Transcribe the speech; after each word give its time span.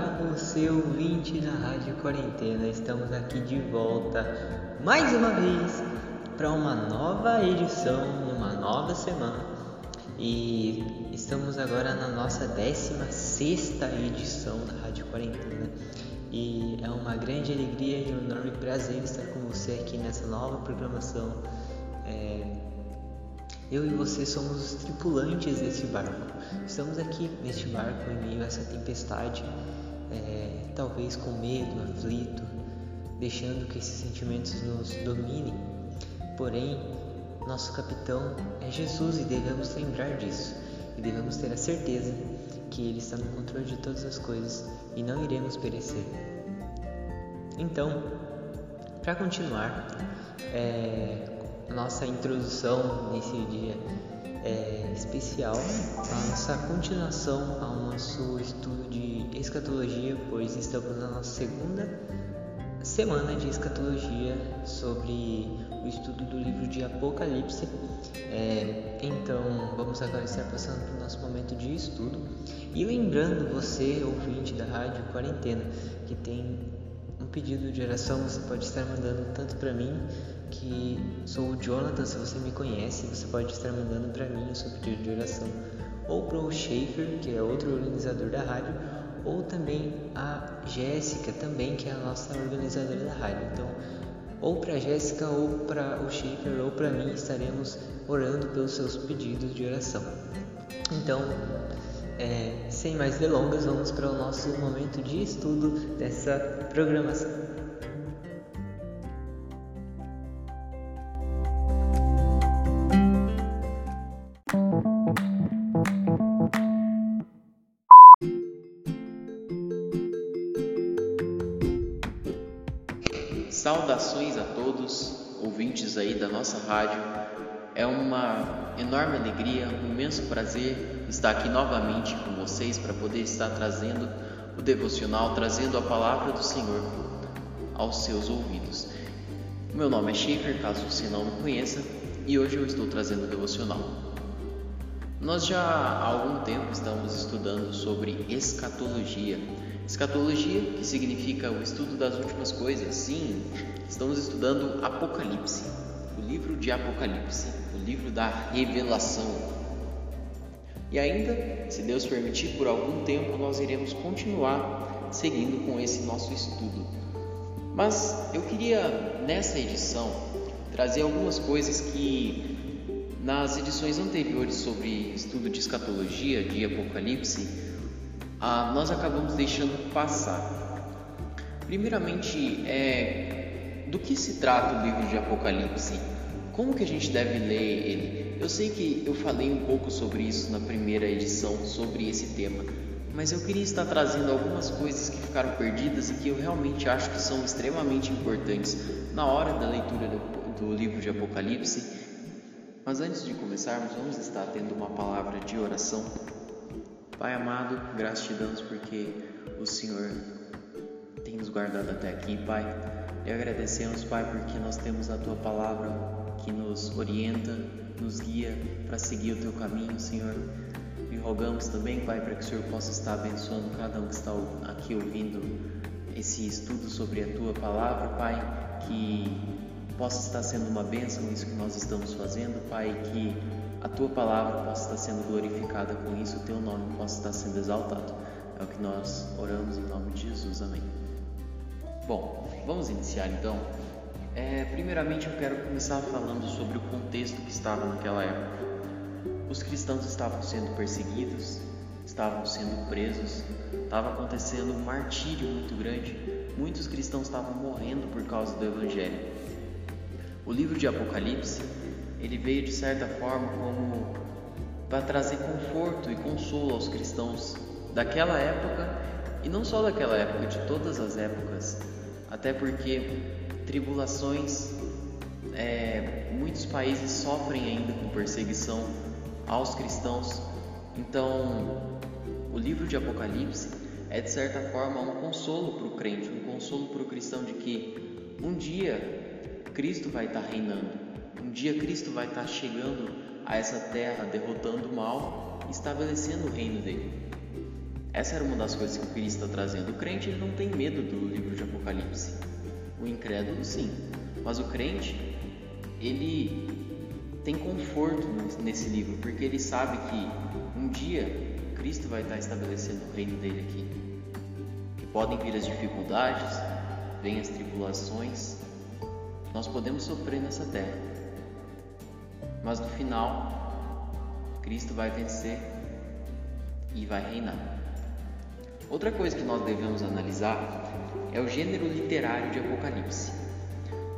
para 0.00 0.24
você 0.24 0.70
ouvinte 0.70 1.38
da 1.40 1.50
Rádio 1.50 1.94
Quarentena. 1.96 2.66
Estamos 2.66 3.12
aqui 3.12 3.40
de 3.40 3.60
volta 3.60 4.24
mais 4.82 5.12
uma 5.12 5.28
vez 5.30 5.82
para 6.38 6.50
uma 6.50 6.74
nova 6.74 7.44
edição, 7.44 8.00
numa 8.26 8.54
nova 8.54 8.94
semana. 8.94 9.44
E 10.18 11.10
estamos 11.12 11.58
agora 11.58 11.94
na 11.94 12.08
nossa 12.08 12.48
16 12.48 13.82
edição 14.06 14.58
da 14.64 14.86
Rádio 14.86 15.04
Quarentena. 15.06 15.68
E 16.30 16.78
é 16.82 16.88
uma 16.88 17.14
grande 17.14 17.52
alegria 17.52 17.98
e 17.98 18.14
um 18.14 18.24
enorme 18.24 18.52
prazer 18.52 19.02
estar 19.04 19.26
com 19.26 19.40
você 19.40 19.72
aqui 19.72 19.98
nessa 19.98 20.26
nova 20.26 20.56
programação. 20.58 21.34
É, 22.06 22.46
eu 23.70 23.84
e 23.84 23.90
você 23.90 24.24
somos 24.24 24.72
os 24.72 24.84
tripulantes 24.84 25.60
desse 25.60 25.84
barco. 25.86 26.32
Estamos 26.66 26.98
aqui 26.98 27.30
neste 27.42 27.66
barco 27.68 28.10
em 28.10 28.26
meio 28.26 28.42
a 28.42 28.46
essa 28.46 28.62
tempestade, 28.64 29.44
é, 30.12 30.72
talvez 30.74 31.16
com 31.16 31.32
medo, 31.32 31.82
aflito, 31.82 32.42
deixando 33.18 33.66
que 33.68 33.78
esses 33.78 34.00
sentimentos 34.00 34.62
nos 34.62 34.94
dominem. 35.04 35.54
Porém, 36.36 36.78
nosso 37.46 37.72
capitão 37.72 38.34
é 38.60 38.70
Jesus 38.70 39.18
e 39.18 39.24
devemos 39.24 39.74
lembrar 39.74 40.16
disso. 40.16 40.54
E 40.96 41.00
devemos 41.00 41.36
ter 41.36 41.52
a 41.52 41.56
certeza 41.56 42.14
que 42.70 42.88
Ele 42.88 42.98
está 42.98 43.16
no 43.16 43.24
controle 43.36 43.64
de 43.64 43.76
todas 43.76 44.04
as 44.04 44.18
coisas 44.18 44.68
e 44.96 45.02
não 45.02 45.24
iremos 45.24 45.56
perecer. 45.56 46.04
Então, 47.58 48.02
para 49.02 49.14
continuar, 49.14 49.88
é, 50.52 51.28
nossa 51.68 52.06
introdução 52.06 53.12
nesse 53.12 53.36
dia 53.46 53.74
é, 54.44 54.92
especial, 54.94 55.54
a 55.54 56.28
nossa 56.30 56.56
continuação 56.68 57.62
ao 57.62 57.76
nosso 57.76 58.38
estudo 58.40 58.88
de 58.90 59.38
escatologia, 59.38 60.16
pois 60.30 60.56
estamos 60.56 60.96
na 60.98 61.08
nossa 61.08 61.30
segunda 61.30 61.88
semana 62.82 63.36
de 63.36 63.48
escatologia 63.48 64.36
sobre 64.64 65.48
o 65.84 65.86
estudo 65.86 66.24
do 66.24 66.38
livro 66.38 66.66
de 66.66 66.82
Apocalipse. 66.82 67.68
É, 68.16 68.98
então, 69.02 69.74
vamos 69.76 70.02
agora 70.02 70.24
estar 70.24 70.44
passando 70.50 70.84
para 70.86 70.96
o 70.96 71.00
nosso 71.00 71.20
momento 71.20 71.54
de 71.54 71.74
estudo 71.74 72.20
e 72.74 72.84
lembrando 72.84 73.52
você, 73.52 74.02
ouvinte 74.04 74.54
da 74.54 74.64
Rádio 74.64 75.04
Quarentena, 75.12 75.64
que 76.06 76.14
tem 76.16 76.58
um 77.20 77.26
pedido 77.26 77.70
de 77.70 77.82
oração, 77.82 78.18
você 78.18 78.40
pode 78.48 78.64
estar 78.64 78.84
mandando 78.84 79.32
tanto 79.34 79.54
para 79.56 79.72
mim 79.72 79.92
que 80.52 80.98
sou 81.26 81.50
o 81.50 81.56
Jonathan, 81.56 82.04
se 82.04 82.16
você 82.16 82.38
me 82.38 82.52
conhece, 82.52 83.06
você 83.06 83.26
pode 83.26 83.52
estar 83.52 83.72
mandando 83.72 84.08
para 84.08 84.26
mim 84.26 84.50
o 84.50 84.54
seu 84.54 84.70
pedido 84.70 85.02
de 85.02 85.10
oração, 85.10 85.48
ou 86.08 86.26
para 86.26 86.38
o 86.38 86.52
Schaefer, 86.52 87.18
que 87.20 87.34
é 87.34 87.42
outro 87.42 87.72
organizador 87.72 88.30
da 88.30 88.42
rádio, 88.42 88.74
ou 89.24 89.42
também 89.42 89.94
a 90.14 90.60
Jéssica, 90.66 91.32
também 91.32 91.76
que 91.76 91.88
é 91.88 91.92
a 91.92 91.98
nossa 91.98 92.36
organizadora 92.38 93.00
da 93.00 93.14
rádio. 93.14 93.48
Então, 93.52 93.68
ou 94.40 94.56
para 94.56 94.74
a 94.74 94.78
Jéssica, 94.78 95.26
ou 95.28 95.60
para 95.60 96.00
o 96.02 96.10
Schaefer, 96.10 96.60
ou 96.60 96.70
para 96.72 96.90
mim, 96.90 97.12
estaremos 97.12 97.78
orando 98.08 98.48
pelos 98.48 98.72
seus 98.72 98.96
pedidos 98.96 99.54
de 99.54 99.64
oração. 99.64 100.02
Então, 100.90 101.22
é, 102.18 102.66
sem 102.68 102.96
mais 102.96 103.18
delongas, 103.18 103.64
vamos 103.64 103.90
para 103.90 104.10
o 104.10 104.18
nosso 104.18 104.48
momento 104.58 105.02
de 105.02 105.22
estudo 105.22 105.96
dessa 105.96 106.38
programação. 106.72 107.51
Alegria, 129.42 129.68
um 129.68 129.90
imenso 129.92 130.22
prazer 130.22 131.04
estar 131.08 131.30
aqui 131.30 131.48
novamente 131.48 132.14
com 132.14 132.40
vocês 132.40 132.78
para 132.78 132.94
poder 132.94 133.22
estar 133.22 133.50
trazendo 133.50 134.08
o 134.56 134.62
devocional, 134.62 135.34
trazendo 135.34 135.76
a 135.76 135.82
palavra 135.82 136.32
do 136.32 136.42
Senhor 136.42 136.80
aos 137.74 138.04
seus 138.04 138.28
ouvidos. 138.28 138.88
Meu 139.74 139.90
nome 139.90 140.12
é 140.12 140.14
Schaefer, 140.14 140.62
caso 140.62 140.82
você 140.88 141.08
não 141.08 141.24
me 141.24 141.42
conheça, 141.42 141.82
e 142.24 142.38
hoje 142.38 142.56
eu 142.56 142.64
estou 142.64 142.86
trazendo 142.86 143.24
o 143.24 143.26
devocional. 143.26 143.80
Nós 145.20 145.44
já 145.44 145.60
há 145.60 146.04
algum 146.04 146.44
tempo 146.44 146.70
estamos 146.70 147.14
estudando 147.14 147.72
sobre 147.72 148.24
escatologia 148.28 149.38
Escatologia, 149.86 150.60
que 150.60 150.86
significa 150.86 151.50
o 151.50 151.60
estudo 151.60 151.98
das 151.98 152.14
últimas 152.14 152.52
coisas. 152.52 152.94
Sim, 152.94 153.42
estamos 153.88 154.16
estudando 154.16 154.82
Apocalipse, 154.82 155.64
o 156.18 156.20
livro 156.20 156.56
de 156.56 156.70
Apocalipse, 156.70 157.48
o 157.74 157.78
livro 157.84 158.10
da 158.10 158.28
revelação. 158.52 159.52
E 160.90 160.98
ainda, 160.98 161.70
se 161.70 161.82
Deus 161.82 162.04
permitir, 162.04 162.56
por 162.58 162.66
algum 162.66 163.04
tempo 163.04 163.36
nós 163.38 163.60
iremos 163.60 163.92
continuar 163.92 165.08
seguindo 165.10 165.66
com 165.66 165.80
esse 165.80 166.02
nosso 166.02 166.32
estudo. 166.32 166.86
Mas 167.74 168.30
eu 168.34 168.42
queria 168.42 169.22
nessa 169.26 169.58
edição 169.58 170.10
trazer 170.72 171.02
algumas 171.02 171.38
coisas 171.38 171.80
que 171.92 172.52
nas 173.22 173.56
edições 173.56 173.98
anteriores 173.98 174.56
sobre 174.56 175.12
estudo 175.14 175.48
de 175.48 175.60
escatologia, 175.60 176.42
de 176.42 176.64
Apocalipse, 176.64 177.48
ah, 178.40 178.72
nós 178.74 178.90
acabamos 178.90 179.34
deixando 179.34 179.92
passar. 179.92 180.60
Primeiramente, 181.66 182.64
é, 182.66 183.41
do 183.92 183.98
que 183.98 184.16
se 184.16 184.40
trata 184.40 184.80
o 184.80 184.86
livro 184.86 185.06
de 185.06 185.18
Apocalipse? 185.18 186.00
Como 186.54 186.74
que 186.74 186.82
a 186.82 186.86
gente 186.86 187.10
deve 187.10 187.38
ler 187.38 187.86
ele? 187.86 188.38
Eu 188.40 188.48
sei 188.48 188.70
que 188.70 189.04
eu 189.06 189.14
falei 189.14 189.52
um 189.52 189.66
pouco 189.66 189.90
sobre 189.90 190.22
isso 190.22 190.50
na 190.50 190.58
primeira 190.58 191.06
edição, 191.06 191.64
sobre 191.66 192.08
esse 192.08 192.34
tema, 192.34 192.64
mas 193.14 193.32
eu 193.32 193.40
queria 193.40 193.62
estar 193.62 193.84
trazendo 193.84 194.32
algumas 194.32 194.70
coisas 194.70 195.10
que 195.10 195.18
ficaram 195.18 195.50
perdidas 195.56 196.08
e 196.08 196.14
que 196.14 196.28
eu 196.30 196.36
realmente 196.36 196.88
acho 196.88 197.10
que 197.10 197.20
são 197.20 197.44
extremamente 197.44 198.10
importantes 198.10 198.78
na 199.12 199.26
hora 199.26 199.52
da 199.58 199.68
leitura 199.68 200.08
do, 200.08 200.58
do 200.58 200.74
livro 200.74 200.98
de 200.98 201.10
Apocalipse. 201.10 202.00
Mas 202.86 203.00
antes 203.00 203.26
de 203.26 203.34
começarmos, 203.34 203.92
vamos 203.92 204.16
estar 204.16 204.46
tendo 204.46 204.74
uma 204.74 204.88
palavra 204.88 205.38
de 205.40 205.58
oração. 205.58 206.02
Pai 207.18 207.34
amado, 207.34 207.78
graças 207.96 208.26
te 208.26 208.32
damos 208.32 208.62
porque 208.62 209.08
o 209.60 209.66
Senhor 209.66 210.10
tem 211.22 211.36
nos 211.36 211.50
guardado 211.50 211.90
até 211.90 212.08
aqui, 212.08 212.38
Pai. 212.38 212.64
E 213.24 213.32
agradecemos, 213.32 214.02
Pai, 214.04 214.24
porque 214.30 214.58
nós 214.58 214.76
temos 214.76 215.10
a 215.10 215.16
tua 215.16 215.36
palavra 215.36 215.90
que 216.44 216.52
nos 216.52 216.96
orienta, 216.96 217.56
nos 218.00 218.20
guia 218.20 218.56
para 218.86 218.98
seguir 218.98 219.32
o 219.32 219.36
teu 219.36 219.52
caminho, 219.52 219.98
Senhor. 219.98 220.34
E 221.10 221.16
rogamos 221.16 221.68
também, 221.68 222.00
Pai, 222.00 222.20
para 222.20 222.34
que 222.34 222.40
o 222.40 222.44
Senhor 222.44 222.64
possa 222.64 222.90
estar 222.90 223.14
abençoando 223.14 223.70
cada 223.76 224.00
um 224.00 224.08
que 224.08 224.14
está 224.14 224.32
aqui 224.64 224.94
ouvindo 224.94 225.40
esse 226.16 226.46
estudo 226.46 226.88
sobre 226.88 227.22
a 227.22 227.36
tua 227.36 227.52
palavra, 227.52 228.08
Pai, 228.16 228.80
que 228.86 229.24
possa 229.96 230.26
estar 230.26 230.42
sendo 230.42 230.68
uma 230.68 230.82
bênção 230.82 231.30
isso 231.32 231.46
que 231.46 231.54
nós 231.54 231.76
estamos 231.76 232.14
fazendo, 232.14 232.68
Pai, 232.68 233.00
que 233.12 233.36
a 233.82 233.88
tua 233.88 234.08
palavra 234.08 234.62
possa 234.62 234.94
estar 234.94 234.96
sendo 234.96 235.26
glorificada 235.28 235.94
com 235.94 236.16
isso, 236.20 236.36
o 236.38 236.40
teu 236.40 236.60
nome 236.60 236.96
possa 236.96 237.18
estar 237.18 237.32
sendo 237.32 237.58
exaltado. 237.58 238.14
É 238.58 238.64
o 238.64 238.66
que 238.66 238.82
nós 238.82 239.28
oramos 239.38 239.76
em 239.76 239.82
nome 239.82 240.12
de 240.12 240.28
Jesus. 240.28 240.62
Amém. 240.62 241.01
Bom, 242.04 242.48
vamos 242.66 242.90
iniciar 242.90 243.28
então. 243.28 243.56
É, 244.34 244.64
primeiramente, 244.72 245.28
eu 245.28 245.36
quero 245.38 245.54
começar 245.62 246.00
falando 246.00 246.48
sobre 246.48 246.76
o 246.76 246.80
contexto 246.80 247.40
que 247.40 247.50
estava 247.50 247.86
naquela 247.86 248.24
época. 248.24 248.58
Os 249.48 249.62
cristãos 249.62 250.04
estavam 250.04 250.42
sendo 250.42 250.74
perseguidos, 250.74 251.60
estavam 252.04 252.44
sendo 252.44 252.88
presos, 252.88 253.44
estava 253.84 254.14
acontecendo 254.14 254.72
um 254.72 254.80
martírio 254.80 255.46
muito 255.46 255.78
grande. 255.78 256.18
Muitos 256.56 256.88
cristãos 256.88 257.28
estavam 257.28 257.54
morrendo 257.54 258.10
por 258.12 258.24
causa 258.24 258.56
do 258.56 258.64
Evangelho. 258.64 259.20
O 260.44 260.52
livro 260.52 260.76
de 260.76 260.88
Apocalipse 260.88 261.62
ele 262.20 262.36
veio 262.36 262.64
de 262.64 262.72
certa 262.72 263.06
forma 263.06 263.46
como 263.52 264.16
para 264.88 265.02
trazer 265.02 265.36
conforto 265.36 266.10
e 266.10 266.16
consolo 266.16 266.74
aos 266.74 266.88
cristãos 266.88 267.56
daquela 267.94 268.38
época 268.40 269.12
e 269.44 269.48
não 269.48 269.64
só 269.64 269.82
daquela 269.82 270.16
época, 270.16 270.46
de 270.46 270.58
todas 270.66 271.00
as 271.00 271.16
épocas, 271.16 271.78
até 272.42 272.52
porque 272.52 273.00
tribulações, 273.66 274.72
é, 275.54 276.28
muitos 276.32 276.66
países 276.66 277.08
sofrem 277.08 277.62
ainda 277.66 277.92
com 277.92 278.08
perseguição 278.08 278.84
aos 279.46 279.76
cristãos. 279.76 280.42
Então, 280.98 282.00
o 282.52 282.58
livro 282.58 282.84
de 282.88 282.96
Apocalipse 282.96 283.68
é 284.10 284.20
de 284.20 284.28
certa 284.28 284.58
forma 284.72 285.02
um 285.02 285.20
consolo 285.20 285.74
para 285.74 285.86
o 285.86 285.90
crente, 285.92 286.28
um 286.30 286.40
consolo 286.52 286.88
para 286.88 287.02
o 287.02 287.04
cristão 287.04 287.44
de 287.44 287.52
que 287.52 288.34
um 288.42 288.54
dia 288.54 289.60
Cristo 289.72 290.08
vai 290.08 290.26
estar 290.26 290.40
reinando 290.40 290.90
Um 291.40 291.48
dia 291.48 291.78
Cristo 291.78 292.10
vai 292.10 292.26
estar 292.26 292.48
chegando 292.48 293.14
a 293.46 293.56
essa 293.56 293.78
terra, 293.92 294.24
derrotando 294.24 294.88
o 294.88 294.96
mal 294.96 295.60
estabelecendo 295.70 296.48
o 296.48 296.50
reino 296.50 296.82
dele. 296.82 297.08
Essa 298.12 298.36
era 298.36 298.44
uma 298.44 298.56
das 298.56 298.74
coisas 298.74 298.98
que 298.98 299.06
o 299.06 299.10
Cristo 299.10 299.42
está 299.42 299.48
trazendo. 299.48 299.90
O 299.90 299.94
crente 299.94 300.28
ele 300.28 300.38
não 300.38 300.50
tem 300.50 300.68
medo 300.68 301.02
do 301.02 301.28
livro 301.28 301.56
de 301.56 301.62
Apocalipse. 301.62 302.34
O 303.00 303.06
incrédulo 303.06 303.64
sim, 303.64 303.90
mas 304.44 304.58
o 304.58 304.64
crente 304.64 305.16
ele 306.00 306.68
tem 307.42 307.54
conforto 307.54 308.26
nesse 308.62 308.88
livro, 308.90 309.16
porque 309.18 309.44
ele 309.44 309.58
sabe 309.58 309.96
que 310.08 310.78
um 310.78 310.88
dia 310.88 311.56
Cristo 311.74 312.06
vai 312.06 312.22
estar 312.22 312.38
estabelecendo 312.38 313.00
o 313.10 313.16
reino 313.16 313.40
dele 313.40 313.60
aqui. 313.60 313.86
Que 314.98 315.06
podem 315.06 315.38
vir 315.38 315.56
as 315.56 315.64
dificuldades, 315.64 316.56
vêm 317.22 317.40
as 317.40 317.48
tribulações, 317.48 318.58
nós 319.54 319.66
podemos 319.66 320.04
sofrer 320.04 320.40
nessa 320.40 320.64
terra, 320.66 320.96
mas 322.62 322.78
no 322.78 322.88
final, 322.88 324.10
Cristo 324.62 324.94
vai 324.94 325.10
vencer 325.10 325.58
e 326.94 327.04
vai 327.04 327.30
reinar. 327.30 327.71
Outra 328.92 329.10
coisa 329.10 329.34
que 329.34 329.42
nós 329.42 329.62
devemos 329.62 330.02
analisar 330.02 330.92
é 331.32 331.40
o 331.40 331.48
gênero 331.48 331.88
literário 331.88 332.50
de 332.50 332.58
Apocalipse. 332.58 333.32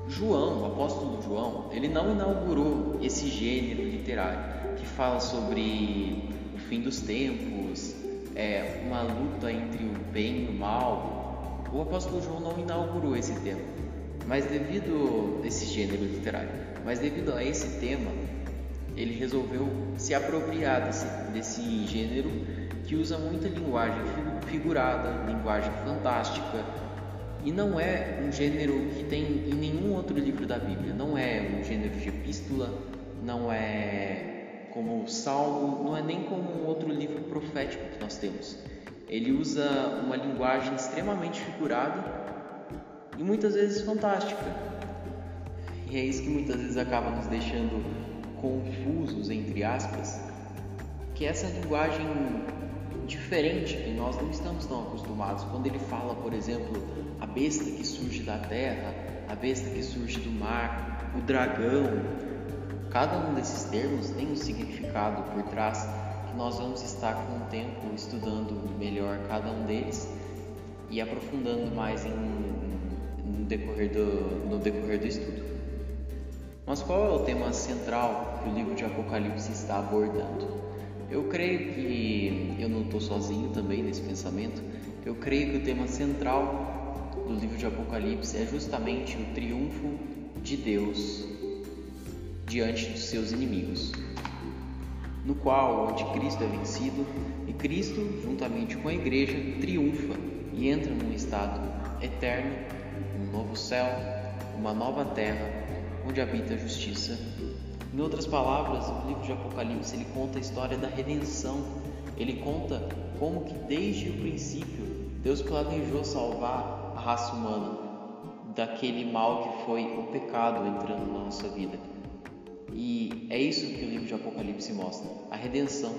João, 0.09 0.63
o 0.63 0.67
apóstolo 0.67 1.23
João, 1.23 1.71
ele 1.73 1.87
não 1.87 2.11
inaugurou 2.11 2.99
esse 3.01 3.29
gênero 3.29 3.85
literário 3.85 4.75
que 4.77 4.85
fala 4.85 5.21
sobre 5.21 6.29
o 6.57 6.59
fim 6.59 6.81
dos 6.81 6.99
tempos, 6.99 7.95
é, 8.35 8.83
uma 8.85 9.03
luta 9.03 9.53
entre 9.53 9.85
o 9.85 9.93
bem 10.13 10.47
e 10.47 10.49
o 10.49 10.53
mal. 10.53 11.63
O 11.73 11.81
apóstolo 11.81 12.21
João 12.21 12.41
não 12.41 12.59
inaugurou 12.59 13.17
esse 13.17 13.39
tema, 13.43 13.63
mas 14.27 14.45
devido 14.45 15.41
a 15.45 15.47
esse 15.47 15.67
gênero 15.67 16.03
literário, 16.03 16.51
mas 16.85 16.99
devido 16.99 17.33
a 17.33 17.45
esse 17.45 17.79
tema, 17.79 18.11
ele 18.97 19.15
resolveu 19.15 19.69
se 19.97 20.15
apropriar 20.15 20.85
desse, 20.85 21.07
desse 21.33 21.87
gênero 21.87 22.31
que 22.85 22.95
usa 22.97 23.19
muita 23.19 23.49
linguagem 23.49 24.03
figurada, 24.47 25.25
linguagem 25.27 25.73
fantástica, 25.85 26.65
e 27.45 27.53
não 27.53 27.79
é 27.79 28.21
um 28.27 28.33
gênero 28.33 28.73
que 28.97 29.05
tem 29.05 29.23
em 29.23 29.55
nenhum 29.55 29.95
outro 29.95 30.19
livro 30.19 30.47
da 30.47 30.59
Bíblia. 30.59 30.95
Não 30.95 31.17
é 31.17 31.59
um 31.61 31.63
gênero 31.63 31.95
de 31.95 32.09
epístola, 32.09 32.73
não 33.23 33.53
é 33.53 34.69
como 34.73 35.03
o 35.03 35.09
Salmo, 35.09 35.85
não 35.85 35.97
é 35.97 36.03
nem 36.03 36.23
como 36.23 36.51
um 36.51 36.67
outro 36.67 36.89
livro 36.89 37.23
profético 37.25 37.85
que 37.93 38.03
nós 38.03 38.17
temos. 38.17 38.59
Ele 39.09 39.33
usa 39.33 39.69
uma 40.05 40.17
linguagem 40.17 40.75
extremamente 40.75 41.41
figurada 41.41 42.03
e 43.19 43.23
muitas 43.23 43.55
vezes 43.55 43.83
fantástica. 43.83 44.43
E 45.91 45.97
é 45.97 46.05
isso 46.05 46.23
que 46.23 46.31
muitas 46.31 46.57
vezes 46.57 46.77
acaba 46.79 47.11
nos 47.11 47.27
deixando 47.27 48.14
confusos, 48.45 49.31
entre 49.31 49.65
aspas, 49.65 50.21
que 51.15 51.25
essa 51.25 51.47
linguagem 51.47 52.07
diferente 53.07 53.77
que 53.77 53.91
nós 53.91 54.17
não 54.17 54.31
estamos 54.31 54.67
tão 54.67 54.83
acostumados. 54.83 55.45
Quando 55.45 55.67
ele 55.67 55.79
fala, 55.79 56.15
por 56.15 56.33
exemplo, 56.33 56.83
a 57.21 57.27
besta 57.27 57.65
que 57.65 57.87
surge 57.87 58.23
da 58.23 58.39
terra, 58.39 58.95
a 59.29 59.35
besta 59.35 59.71
que 59.71 59.83
surge 59.83 60.19
do 60.21 60.31
mar, 60.31 61.13
o 61.17 61.21
dragão, 61.23 61.85
cada 62.91 63.19
um 63.19 63.35
desses 63.35 63.65
termos 63.65 64.11
tem 64.11 64.31
um 64.31 64.37
significado 64.37 65.23
por 65.33 65.43
trás 65.45 65.89
que 66.29 66.37
nós 66.37 66.59
vamos 66.59 66.83
estar 66.83 67.15
com 67.15 67.37
o 67.37 67.47
tempo 67.51 67.95
estudando 67.95 68.79
melhor 68.79 69.19
cada 69.29 69.51
um 69.51 69.65
deles 69.65 70.09
e 70.91 71.01
aprofundando 71.01 71.75
mais 71.75 72.05
em, 72.05 72.11
no, 73.25 73.45
decorrer 73.47 73.91
do, 73.93 74.49
no 74.49 74.59
decorrer 74.59 74.99
do 74.99 75.07
estudo. 75.07 75.45
Mas 76.67 76.83
qual 76.83 77.07
é 77.07 77.11
o 77.11 77.19
tema 77.21 77.53
central 77.53 78.34
que 78.45 78.51
o 78.51 78.55
livro 78.55 78.75
de 78.75 78.85
Apocalipse 78.85 79.51
está 79.51 79.79
abordando? 79.79 80.63
Eu 81.11 81.25
creio 81.25 81.73
que 81.73 82.57
eu 82.59 82.69
não 82.69 82.83
estou 82.83 83.01
sozinho 83.01 83.51
também 83.51 83.83
nesse 83.83 84.03
pensamento. 84.03 84.63
Eu 85.05 85.15
creio 85.15 85.51
que 85.51 85.57
o 85.57 85.61
tema 85.63 85.87
central 85.87 87.13
do 87.27 87.35
livro 87.35 87.57
de 87.57 87.67
Apocalipse 87.67 88.37
é 88.37 88.47
justamente 88.47 89.17
o 89.17 89.25
triunfo 89.35 89.99
de 90.43 90.57
Deus 90.57 91.27
diante 92.47 92.91
dos 92.91 93.05
seus 93.05 93.33
inimigos, 93.33 93.93
no 95.25 95.35
qual 95.35 95.87
o 95.87 95.89
anticristo 95.91 96.45
é 96.45 96.47
vencido 96.47 97.07
e 97.49 97.53
Cristo, 97.55 98.21
juntamente 98.23 98.77
com 98.77 98.89
a 98.89 98.95
igreja, 98.95 99.35
triunfa 99.61 100.15
e 100.53 100.69
entra 100.69 100.93
num 100.93 101.13
estado 101.15 101.61
eterno, 102.03 102.53
um 103.19 103.33
novo 103.33 103.57
céu, 103.57 103.87
uma 104.59 104.75
nova 104.75 105.07
terra, 105.07 105.49
onde 106.07 106.21
habita 106.21 106.53
a 106.55 106.59
justiça 106.59 107.19
em 107.95 108.01
outras 108.01 108.27
palavras, 108.27 108.89
o 108.89 109.07
livro 109.07 109.23
de 109.23 109.31
Apocalipse 109.31 109.95
ele 109.95 110.05
conta 110.07 110.39
a 110.39 110.41
história 110.41 110.77
da 110.77 110.89
redenção. 110.89 111.65
Ele 112.17 112.41
conta 112.43 112.89
como 113.21 113.45
que 113.45 113.55
desde 113.55 114.11
o 114.11 114.15
princípio 114.15 114.85
Deus 115.23 115.41
planejou 115.41 116.03
salvar 116.05 116.93
a 116.97 117.01
raça 117.01 117.33
humana 117.37 117.79
daquele 118.53 119.13
mal 119.13 119.45
que 119.45 119.67
foi 119.67 119.85
o 119.85 120.09
pecado 120.11 120.67
entrando 120.67 121.07
na 121.07 121.21
nossa 121.21 121.47
vida. 121.51 121.79
E 122.73 123.29
é 123.31 123.39
isso 123.39 123.65
que 123.65 123.85
o 123.85 123.89
livro 123.89 124.07
de 124.07 124.15
Apocalipse 124.15 124.73
mostra, 124.73 125.09
a 125.31 125.37
redenção. 125.37 125.95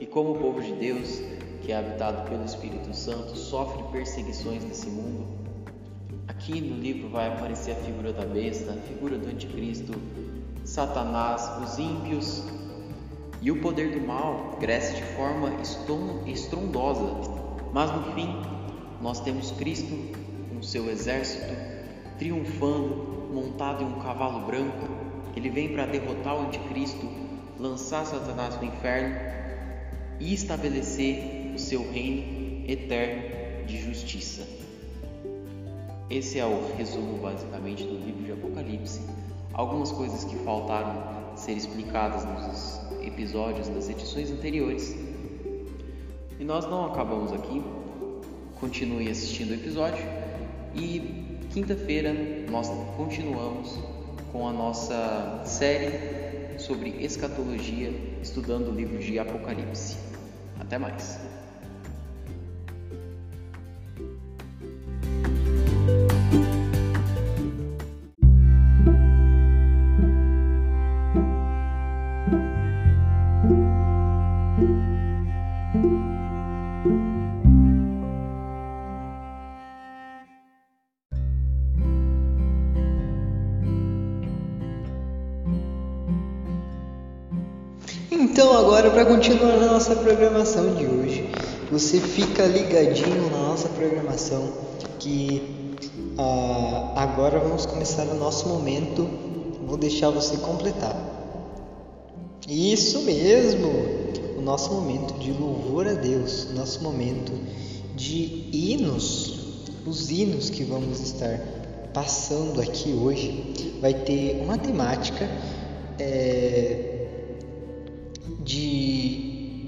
E 0.00 0.06
como 0.06 0.32
o 0.32 0.38
povo 0.40 0.60
de 0.60 0.72
Deus, 0.72 1.20
que 1.62 1.70
é 1.70 1.76
habitado 1.76 2.28
pelo 2.28 2.44
Espírito 2.44 2.92
Santo, 2.92 3.36
sofre 3.36 3.84
perseguições 3.92 4.64
nesse 4.64 4.88
mundo, 4.88 5.28
aqui 6.26 6.60
no 6.60 6.76
livro 6.76 7.08
vai 7.08 7.28
aparecer 7.28 7.70
a 7.70 7.76
figura 7.76 8.12
da 8.12 8.26
besta, 8.26 8.72
a 8.72 8.76
figura 8.88 9.16
do 9.16 9.28
anticristo, 9.28 9.92
Satanás, 10.64 11.62
os 11.62 11.78
ímpios 11.78 12.42
e 13.42 13.50
o 13.50 13.60
poder 13.60 13.90
do 13.90 14.06
mal 14.06 14.56
cresce 14.58 14.96
de 14.96 15.02
forma 15.14 15.52
estrondosa, 16.26 17.30
mas 17.70 17.90
no 17.92 18.14
fim 18.14 18.28
nós 19.02 19.20
temos 19.20 19.50
Cristo 19.52 19.94
com 20.48 20.62
seu 20.62 20.90
exército 20.90 21.54
triunfando, 22.18 23.28
montado 23.30 23.82
em 23.82 23.86
um 23.86 24.00
cavalo 24.00 24.46
branco. 24.46 24.88
Ele 25.36 25.50
vem 25.50 25.74
para 25.74 25.84
derrotar 25.84 26.34
o 26.34 26.46
anticristo, 26.46 27.06
lançar 27.58 28.06
Satanás 28.06 28.56
no 28.56 28.64
inferno 28.64 29.16
e 30.18 30.32
estabelecer 30.32 31.52
o 31.54 31.58
seu 31.58 31.82
reino 31.92 32.64
eterno 32.66 33.66
de 33.66 33.82
justiça. 33.82 34.42
Esse 36.08 36.38
é 36.38 36.46
o 36.46 36.74
resumo 36.74 37.18
basicamente 37.18 37.84
do 37.84 37.98
livro 37.98 38.24
de 38.24 38.32
Apocalipse 38.32 39.02
algumas 39.54 39.90
coisas 39.92 40.24
que 40.24 40.36
faltaram 40.36 41.36
ser 41.36 41.52
explicadas 41.52 42.24
nos 42.24 42.80
episódios 43.02 43.68
das 43.68 43.88
edições 43.88 44.30
anteriores. 44.30 44.96
E 46.38 46.44
nós 46.44 46.66
não 46.66 46.86
acabamos 46.86 47.32
aqui. 47.32 47.62
Continue 48.60 49.10
assistindo 49.10 49.50
o 49.50 49.54
episódio 49.54 50.04
e 50.74 51.38
quinta-feira 51.52 52.12
nós 52.50 52.68
continuamos 52.96 53.78
com 54.32 54.48
a 54.48 54.52
nossa 54.52 55.42
série 55.44 56.58
sobre 56.58 56.90
escatologia, 57.00 57.92
estudando 58.22 58.68
o 58.68 58.74
livro 58.74 58.98
de 58.98 59.18
Apocalipse. 59.18 59.96
Até 60.58 60.78
mais. 60.78 61.33
Então, 88.10 88.52
agora, 88.56 88.90
para 88.90 89.06
continuar 89.06 89.54
a 89.54 89.66
nossa 89.66 89.96
programação 89.96 90.74
de 90.74 90.84
hoje, 90.84 91.30
você 91.72 91.98
fica 91.98 92.44
ligadinho 92.44 93.30
na 93.30 93.38
nossa 93.38 93.68
programação 93.70 94.52
que 94.98 95.76
ah, 96.18 96.92
agora 96.96 97.38
vamos 97.38 97.64
começar 97.64 98.02
o 98.08 98.14
nosso 98.14 98.48
momento. 98.48 99.08
Vou 99.66 99.78
deixar 99.78 100.10
você 100.10 100.36
completar. 100.36 100.94
Isso 102.46 103.02
mesmo, 103.02 103.72
nosso 104.44 104.72
momento 104.72 105.18
de 105.18 105.32
louvor 105.32 105.88
a 105.88 105.94
Deus, 105.94 106.48
nosso 106.54 106.82
momento 106.82 107.32
de 107.96 108.48
hinos, 108.52 109.64
os 109.86 110.10
hinos 110.10 110.50
que 110.50 110.62
vamos 110.62 111.00
estar 111.00 111.40
passando 111.92 112.60
aqui 112.60 112.92
hoje, 112.92 113.74
vai 113.80 113.94
ter 113.94 114.42
uma 114.42 114.58
temática. 114.58 115.28
É, 115.98 116.94
de 118.44 119.66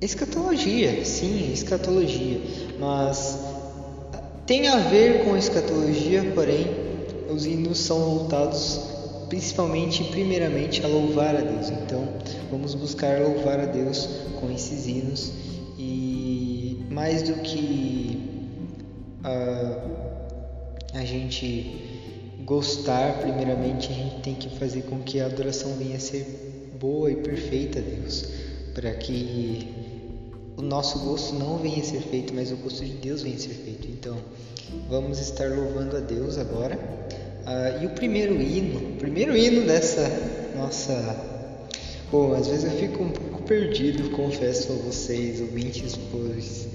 escatologia, 0.00 1.04
sim, 1.04 1.52
escatologia, 1.52 2.40
mas 2.78 3.38
tem 4.46 4.68
a 4.68 4.78
ver 4.78 5.24
com 5.24 5.36
escatologia, 5.36 6.32
porém 6.34 6.66
os 7.30 7.44
hinos 7.44 7.78
são 7.78 7.98
voltados 7.98 8.95
principalmente, 9.28 10.04
primeiramente, 10.04 10.84
a 10.84 10.88
louvar 10.88 11.36
a 11.36 11.40
Deus. 11.40 11.70
Então, 11.70 12.08
vamos 12.50 12.74
buscar 12.74 13.20
louvar 13.20 13.60
a 13.60 13.66
Deus 13.66 14.08
com 14.40 14.50
esses 14.50 14.86
hinos 14.86 15.32
e 15.78 16.84
mais 16.90 17.22
do 17.22 17.34
que 17.34 18.46
a, 19.22 19.82
a 20.94 21.04
gente 21.04 21.96
gostar, 22.44 23.18
primeiramente, 23.18 23.90
a 23.90 23.94
gente 23.94 24.20
tem 24.22 24.34
que 24.34 24.48
fazer 24.58 24.82
com 24.82 25.00
que 25.00 25.20
a 25.20 25.26
adoração 25.26 25.74
venha 25.74 25.96
a 25.96 26.00
ser 26.00 26.70
boa 26.78 27.10
e 27.10 27.16
perfeita 27.16 27.80
a 27.80 27.82
Deus, 27.82 28.24
para 28.74 28.92
que 28.94 29.68
o 30.56 30.62
nosso 30.62 31.00
gosto 31.00 31.34
não 31.34 31.58
venha 31.58 31.82
a 31.82 31.84
ser 31.84 32.00
feito, 32.00 32.32
mas 32.32 32.52
o 32.52 32.56
gosto 32.56 32.84
de 32.84 32.92
Deus 32.92 33.22
venha 33.22 33.36
a 33.36 33.38
ser 33.38 33.54
feito. 33.54 33.88
Então, 33.88 34.16
vamos 34.88 35.18
estar 35.18 35.50
louvando 35.50 35.96
a 35.96 36.00
Deus 36.00 36.38
agora. 36.38 36.78
Uh, 37.46 37.82
e 37.82 37.86
o 37.86 37.90
primeiro 37.90 38.34
hino, 38.40 38.78
o 38.78 38.96
primeiro 38.96 39.36
hino 39.36 39.64
dessa 39.66 40.10
nossa. 40.56 41.16
Bom, 42.10 42.34
às 42.34 42.48
vezes 42.48 42.64
eu 42.64 42.72
fico 42.72 43.02
um 43.02 43.10
pouco 43.10 43.42
perdido, 43.42 44.10
confesso 44.10 44.72
a 44.72 44.76
vocês, 44.76 45.40
ouvintes, 45.40 45.96
pois. 46.10 46.66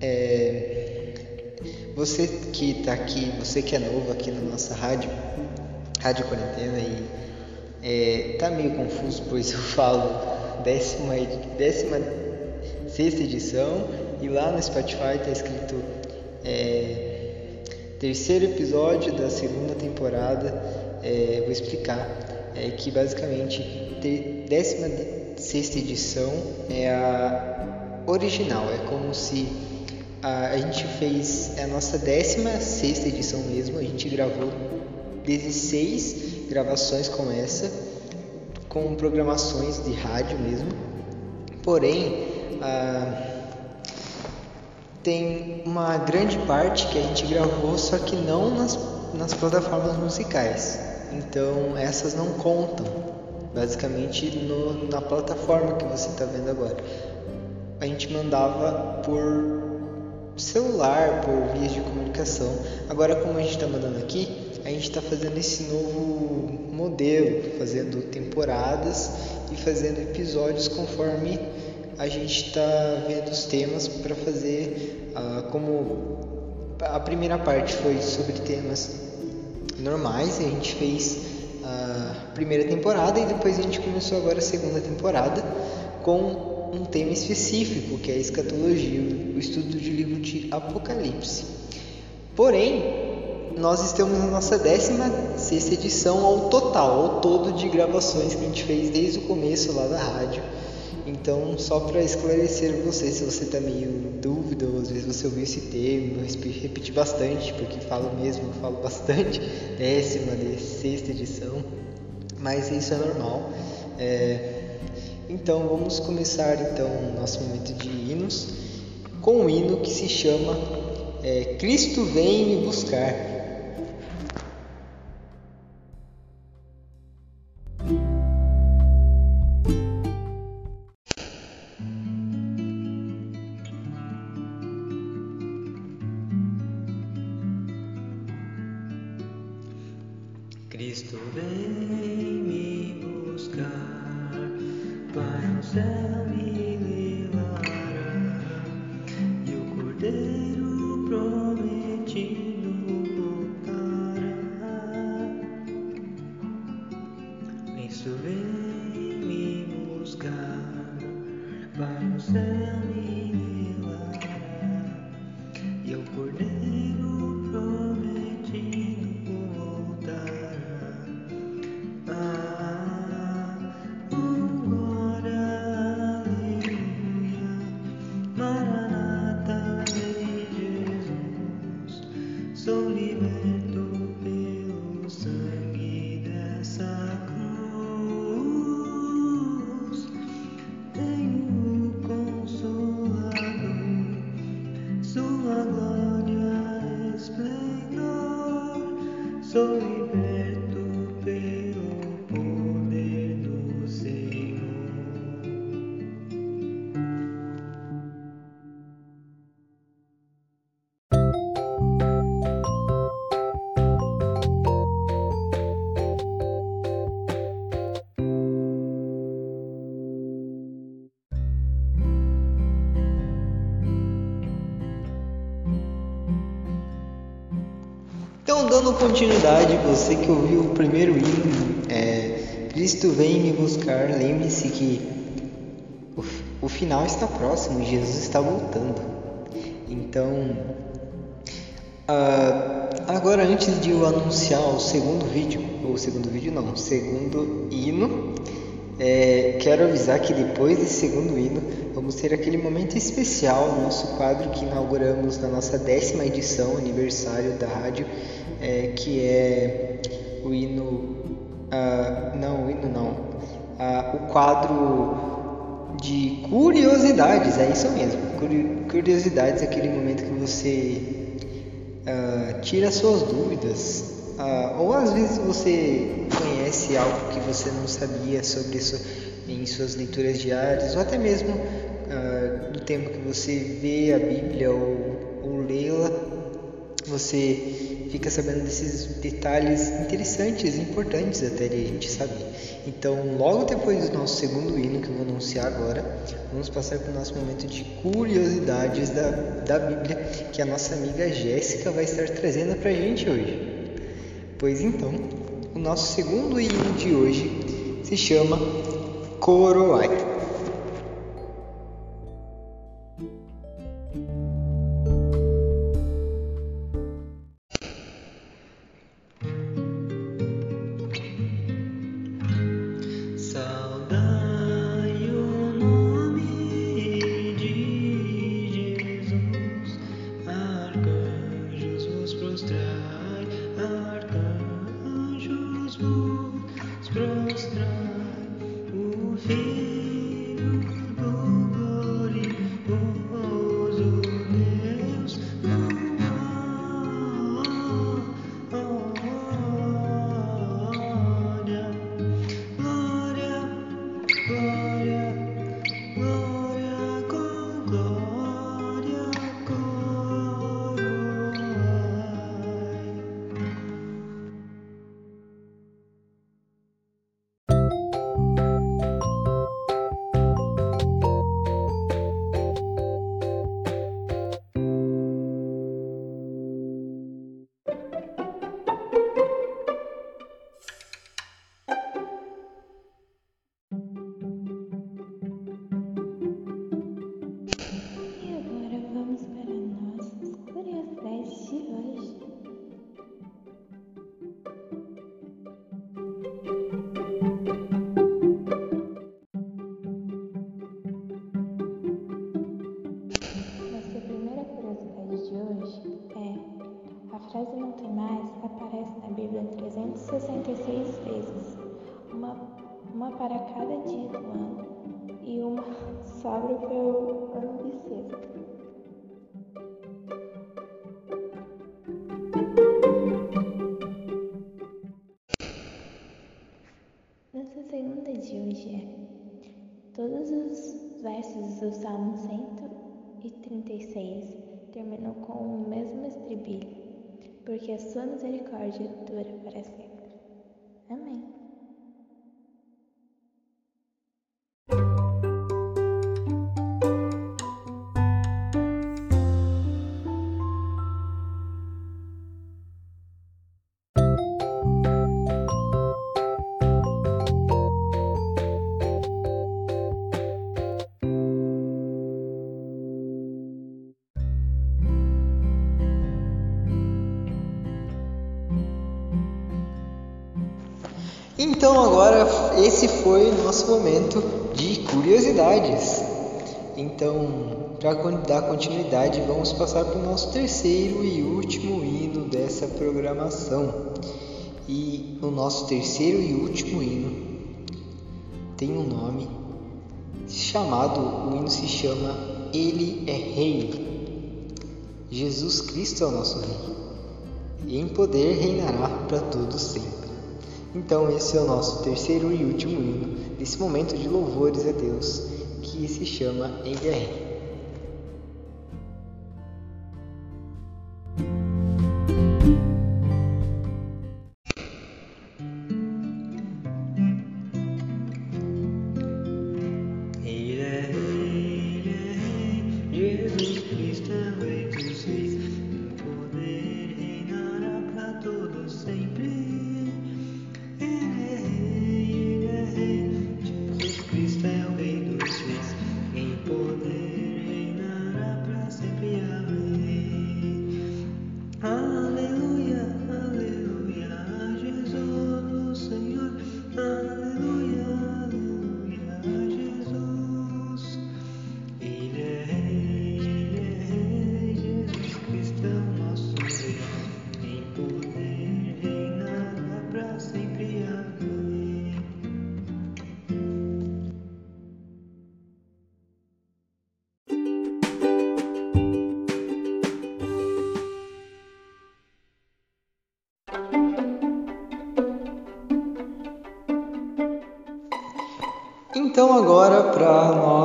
É, 0.00 1.14
você 1.94 2.28
que 2.52 2.72
está 2.72 2.92
aqui, 2.92 3.32
você 3.38 3.62
que 3.62 3.74
é 3.74 3.78
novo 3.78 4.12
aqui 4.12 4.30
na 4.30 4.42
nossa 4.42 4.74
rádio, 4.74 5.08
Rádio 6.00 6.26
Quarentena, 6.26 6.78
e 6.78 7.06
é, 7.82 8.36
tá 8.38 8.50
meio 8.50 8.72
confuso, 8.72 9.22
pois 9.28 9.52
eu 9.52 9.58
falo 9.58 10.62
décima, 10.62 11.14
décima 11.56 11.98
sexta 12.88 13.22
edição 13.22 13.88
e 14.20 14.28
lá 14.28 14.50
no 14.50 14.62
Spotify 14.62 15.16
está 15.16 15.30
escrito 15.30 15.76
é, 16.44 17.05
terceiro 17.98 18.44
episódio 18.44 19.14
da 19.14 19.30
segunda 19.30 19.74
temporada, 19.74 20.62
é, 21.02 21.40
vou 21.40 21.50
explicar, 21.50 22.52
é 22.54 22.70
que 22.70 22.90
basicamente 22.90 23.62
a 23.62 24.48
16 24.48 25.76
edição 25.76 26.32
é 26.70 26.90
a 26.90 28.02
original, 28.06 28.66
é 28.72 28.78
como 28.86 29.14
se 29.14 29.48
a, 30.22 30.48
a 30.48 30.58
gente 30.58 30.86
fez 30.98 31.58
a 31.58 31.66
nossa 31.68 31.98
16 31.98 33.06
edição 33.06 33.40
mesmo, 33.44 33.78
a 33.78 33.82
gente 33.82 34.08
gravou 34.08 34.50
16 35.24 36.48
gravações 36.48 37.08
com 37.08 37.30
essa, 37.32 37.72
com 38.68 38.94
programações 38.94 39.82
de 39.82 39.92
rádio 39.92 40.38
mesmo, 40.38 40.68
porém 41.62 42.28
a 42.60 43.35
tem 45.06 45.62
uma 45.64 45.98
grande 45.98 46.36
parte 46.48 46.88
que 46.88 46.98
a 46.98 47.02
gente 47.02 47.26
gravou, 47.26 47.78
só 47.78 47.96
que 47.96 48.16
não 48.16 48.50
nas, 48.50 48.76
nas 49.14 49.32
plataformas 49.32 49.96
musicais. 49.98 50.80
Então 51.12 51.78
essas 51.78 52.16
não 52.16 52.26
contam, 52.32 52.84
basicamente 53.54 54.36
no, 54.36 54.88
na 54.90 55.00
plataforma 55.00 55.76
que 55.76 55.84
você 55.84 56.08
está 56.08 56.24
vendo 56.24 56.50
agora. 56.50 56.76
A 57.80 57.86
gente 57.86 58.12
mandava 58.12 59.00
por 59.04 60.32
celular, 60.36 61.20
por 61.20 61.56
vias 61.56 61.72
de 61.72 61.82
comunicação. 61.82 62.52
Agora, 62.88 63.14
como 63.14 63.38
a 63.38 63.42
gente 63.42 63.54
está 63.54 63.68
mandando 63.68 64.00
aqui, 64.00 64.58
a 64.64 64.70
gente 64.70 64.88
está 64.88 65.00
fazendo 65.00 65.38
esse 65.38 65.72
novo 65.72 66.72
modelo, 66.72 67.56
fazendo 67.60 68.02
temporadas 68.10 69.12
e 69.52 69.56
fazendo 69.56 70.00
episódios 70.00 70.66
conforme 70.66 71.38
a 71.98 72.08
gente 72.08 72.48
está 72.48 73.04
vendo 73.06 73.30
os 73.30 73.44
temas 73.44 73.88
para 73.88 74.14
fazer 74.14 75.12
uh, 75.16 75.42
como 75.50 76.18
a 76.80 77.00
primeira 77.00 77.38
parte 77.38 77.74
foi 77.74 78.00
sobre 78.02 78.34
temas 78.34 79.00
normais, 79.78 80.38
a 80.38 80.42
gente 80.42 80.74
fez 80.74 81.18
a 81.64 82.32
primeira 82.34 82.64
temporada 82.68 83.18
e 83.18 83.24
depois 83.24 83.58
a 83.58 83.62
gente 83.62 83.80
começou 83.80 84.18
agora 84.18 84.38
a 84.38 84.42
segunda 84.42 84.80
temporada 84.80 85.42
com 86.02 86.70
um 86.72 86.84
tema 86.84 87.12
específico, 87.12 87.98
que 87.98 88.10
é 88.10 88.14
a 88.14 88.18
escatologia, 88.18 89.00
o 89.34 89.38
estudo 89.38 89.68
do 89.68 89.78
livro 89.78 90.20
de 90.20 90.48
Apocalipse. 90.50 91.44
Porém, 92.34 93.06
nós 93.56 93.82
estamos 93.82 94.18
na 94.18 94.26
nossa 94.26 94.58
16 94.58 95.72
edição 95.72 96.24
ao 96.24 96.50
total, 96.50 97.00
ao 97.00 97.20
todo 97.20 97.52
de 97.52 97.68
gravações 97.68 98.34
que 98.34 98.44
a 98.44 98.48
gente 98.48 98.64
fez 98.64 98.90
desde 98.90 99.20
o 99.20 99.22
começo 99.22 99.72
lá 99.72 99.86
da 99.86 99.98
rádio. 99.98 100.42
Então, 101.06 101.56
só 101.56 101.80
para 101.80 102.02
esclarecer 102.02 102.82
você, 102.82 103.10
se 103.12 103.24
você 103.24 103.44
está 103.44 103.60
meio 103.60 103.88
em 103.88 104.20
dúvida, 104.20 104.66
ou 104.66 104.80
às 104.80 104.90
vezes 104.90 105.06
você 105.06 105.26
ouviu 105.26 105.44
esse 105.44 105.60
termo, 105.62 106.16
eu 106.20 106.62
repeti 106.62 106.90
bastante, 106.90 107.52
porque 107.54 107.78
falo 107.80 108.12
mesmo, 108.20 108.52
falo 108.60 108.82
bastante, 108.82 109.40
décima, 109.78 110.34
de 110.34 110.60
sexta 110.60 111.12
edição, 111.12 111.64
mas 112.40 112.70
isso 112.72 112.92
é 112.92 112.96
normal. 112.96 113.50
É... 113.98 114.78
Então, 115.28 115.68
vamos 115.68 116.00
começar 116.00 116.60
então 116.60 116.88
nosso 117.18 117.40
momento 117.42 117.72
de 117.72 117.88
hinos 117.88 118.48
com 119.22 119.42
um 119.42 119.50
hino 119.50 119.78
que 119.78 119.90
se 119.90 120.08
chama 120.08 120.56
é, 121.22 121.56
Cristo 121.58 122.04
vem 122.04 122.46
me 122.46 122.64
buscar. 122.64 123.35
Continuidade, 228.96 229.76
você 229.86 230.16
que 230.16 230.30
ouviu 230.30 230.60
o 230.60 230.68
primeiro 230.70 231.12
hino, 231.12 231.82
é, 231.88 232.68
Cristo 232.70 233.10
vem 233.10 233.40
me 233.40 233.52
buscar, 233.52 234.08
lembre-se 234.10 234.68
que 234.68 235.00
o, 236.16 236.24
o, 236.62 236.68
final 236.68 237.04
está 237.04 237.26
próximo, 237.26 237.84
Jesus 237.84 238.22
está 238.22 238.40
voltando. 238.40 239.00
Então, 239.88 240.56
uh, 242.08 243.04
agora 243.06 243.44
antes 243.44 243.80
de 243.80 243.90
eu 243.90 244.06
anunciar 244.06 244.60
o 244.60 244.80
segundo 244.80 245.26
vídeo, 245.30 245.62
ou 245.84 245.98
segundo 245.98 246.30
vídeo 246.30 246.52
não, 246.52 246.74
segundo 246.74 247.68
hino, 247.70 248.34
é, 248.98 249.58
quero 249.60 249.84
avisar 249.84 250.18
que 250.20 250.32
depois 250.32 250.78
desse 250.78 251.08
segundo 251.08 251.38
hino 251.38 251.62
vamos 251.94 252.14
ter 252.14 252.32
aquele 252.32 252.56
momento 252.56 252.96
especial, 252.96 253.80
nosso 253.82 254.16
quadro 254.16 254.50
que 254.50 254.64
inauguramos 254.64 255.38
na 255.38 255.48
nossa 255.48 255.78
décima 255.78 256.24
edição, 256.24 256.76
aniversário 256.76 257.52
da 257.52 257.66
rádio, 257.66 258.06
é, 258.60 258.92
que 258.96 259.20
é 259.20 260.00
o 260.44 260.54
hino 260.54 261.16
Uh, 261.66 262.36
não, 262.38 262.66
o 262.66 262.70
hino 262.70 262.88
não. 262.88 263.08
Uh, 263.08 264.16
o 264.16 264.32
quadro 264.32 265.96
de 266.00 266.44
curiosidades, 266.48 267.58
é 267.58 267.70
isso 267.70 267.90
mesmo. 267.90 268.20
Curiosidades 268.88 269.62
é 269.62 269.64
aquele 269.64 269.88
momento 269.88 270.24
que 270.24 270.32
você 270.34 271.02
uh, 272.06 272.60
tira 272.60 272.92
suas 272.92 273.22
dúvidas. 273.22 273.95
Ou 274.78 274.92
às 274.92 275.12
vezes 275.12 275.38
você 275.38 276.26
conhece 276.38 276.96
algo 276.96 277.32
que 277.32 277.40
você 277.40 277.70
não 277.70 277.88
sabia 277.88 278.42
sobre 278.42 278.78
isso 278.78 279.00
em 279.48 279.64
suas 279.64 279.94
leituras 279.94 280.38
diárias, 280.38 280.94
ou 280.94 281.00
até 281.00 281.16
mesmo 281.16 281.54
no 282.72 282.80
tempo 282.80 283.10
que 283.10 283.18
você 283.18 283.58
vê 283.80 284.12
a 284.12 284.18
Bíblia 284.18 284.70
ou, 284.70 285.40
ou 285.42 285.60
lê-la, 285.60 286.10
você 287.06 288.06
fica 288.10 288.30
sabendo 288.30 288.64
desses 288.64 289.06
detalhes 289.20 289.88
interessantes 290.00 290.76
importantes 290.76 291.42
até 291.42 291.68
de, 291.68 291.98
de 291.98 292.08
saber. 292.10 292.46
Então, 292.86 293.36
logo 293.36 293.64
depois 293.64 294.08
do 294.08 294.18
nosso 294.18 294.36
segundo 294.36 294.78
hino, 294.78 295.00
que 295.00 295.08
eu 295.08 295.14
vou 295.14 295.26
anunciar 295.26 295.66
agora, 295.66 296.04
vamos 296.52 296.68
passar 296.68 296.98
para 296.98 297.10
o 297.10 297.14
nosso 297.14 297.34
momento 297.34 297.66
de 297.66 297.84
curiosidades 298.02 299.10
da, 299.10 299.30
da 299.30 299.78
Bíblia, 299.78 300.16
que 300.52 300.62
a 300.62 300.66
nossa 300.66 300.94
amiga 300.94 301.28
Jéssica 301.32 301.90
vai 301.90 302.04
estar 302.04 302.28
trazendo 302.28 302.76
para 302.76 302.90
a 302.90 302.94
gente 302.94 303.28
hoje. 303.28 303.75
Pois 304.58 304.80
então, 304.80 305.12
o 305.74 305.78
nosso 305.78 306.14
segundo 306.14 306.58
hino 306.58 306.92
de 306.94 307.14
hoje 307.14 308.00
se 308.02 308.16
chama 308.16 308.58
Coroai. 309.38 310.25
Então 471.86 472.02
agora 472.02 472.48
esse 472.84 473.06
foi 473.06 473.48
o 473.48 473.62
nosso 473.62 473.88
momento 473.88 474.42
de 474.74 475.02
curiosidades. 475.02 476.20
Então, 476.96 477.94
para 478.00 478.12
dar 478.38 478.62
continuidade, 478.62 479.40
vamos 479.42 479.72
passar 479.72 480.04
para 480.04 480.18
o 480.18 480.22
nosso 480.24 480.50
terceiro 480.50 481.24
e 481.24 481.42
último 481.42 482.02
hino 482.02 482.46
dessa 482.46 482.88
programação. 482.88 483.94
E 484.88 485.38
o 485.40 485.46
nosso 485.46 485.86
terceiro 485.86 486.42
e 486.42 486.54
último 486.54 487.00
hino 487.00 487.36
tem 488.76 488.90
um 488.90 489.04
nome 489.04 489.48
chamado, 490.48 491.20
o 491.20 491.56
hino 491.56 491.70
se 491.70 491.86
chama 491.86 492.34
Ele 492.74 493.22
é 493.28 493.54
Rei. 493.54 494.34
Jesus 495.30 495.82
Cristo 495.82 496.24
é 496.24 496.26
o 496.26 496.32
nosso 496.32 496.58
Rei. 496.58 496.96
E 497.86 498.00
em 498.00 498.08
poder 498.08 498.56
reinará 498.56 499.08
para 499.28 499.38
todos 499.38 499.80
sempre. 499.80 500.25
Então, 500.94 501.30
esse 501.30 501.56
é 501.56 501.60
o 501.60 501.66
nosso 501.66 502.02
terceiro 502.02 502.52
e 502.52 502.64
último 502.64 503.00
hino 503.00 503.56
desse 503.58 503.78
momento 503.78 504.16
de 504.16 504.28
louvores 504.28 504.86
a 504.86 504.92
Deus, 504.92 505.42
que 505.82 506.08
se 506.08 506.24
chama 506.24 506.80
Enguerré. 506.84 507.26
poder. 507.26 507.45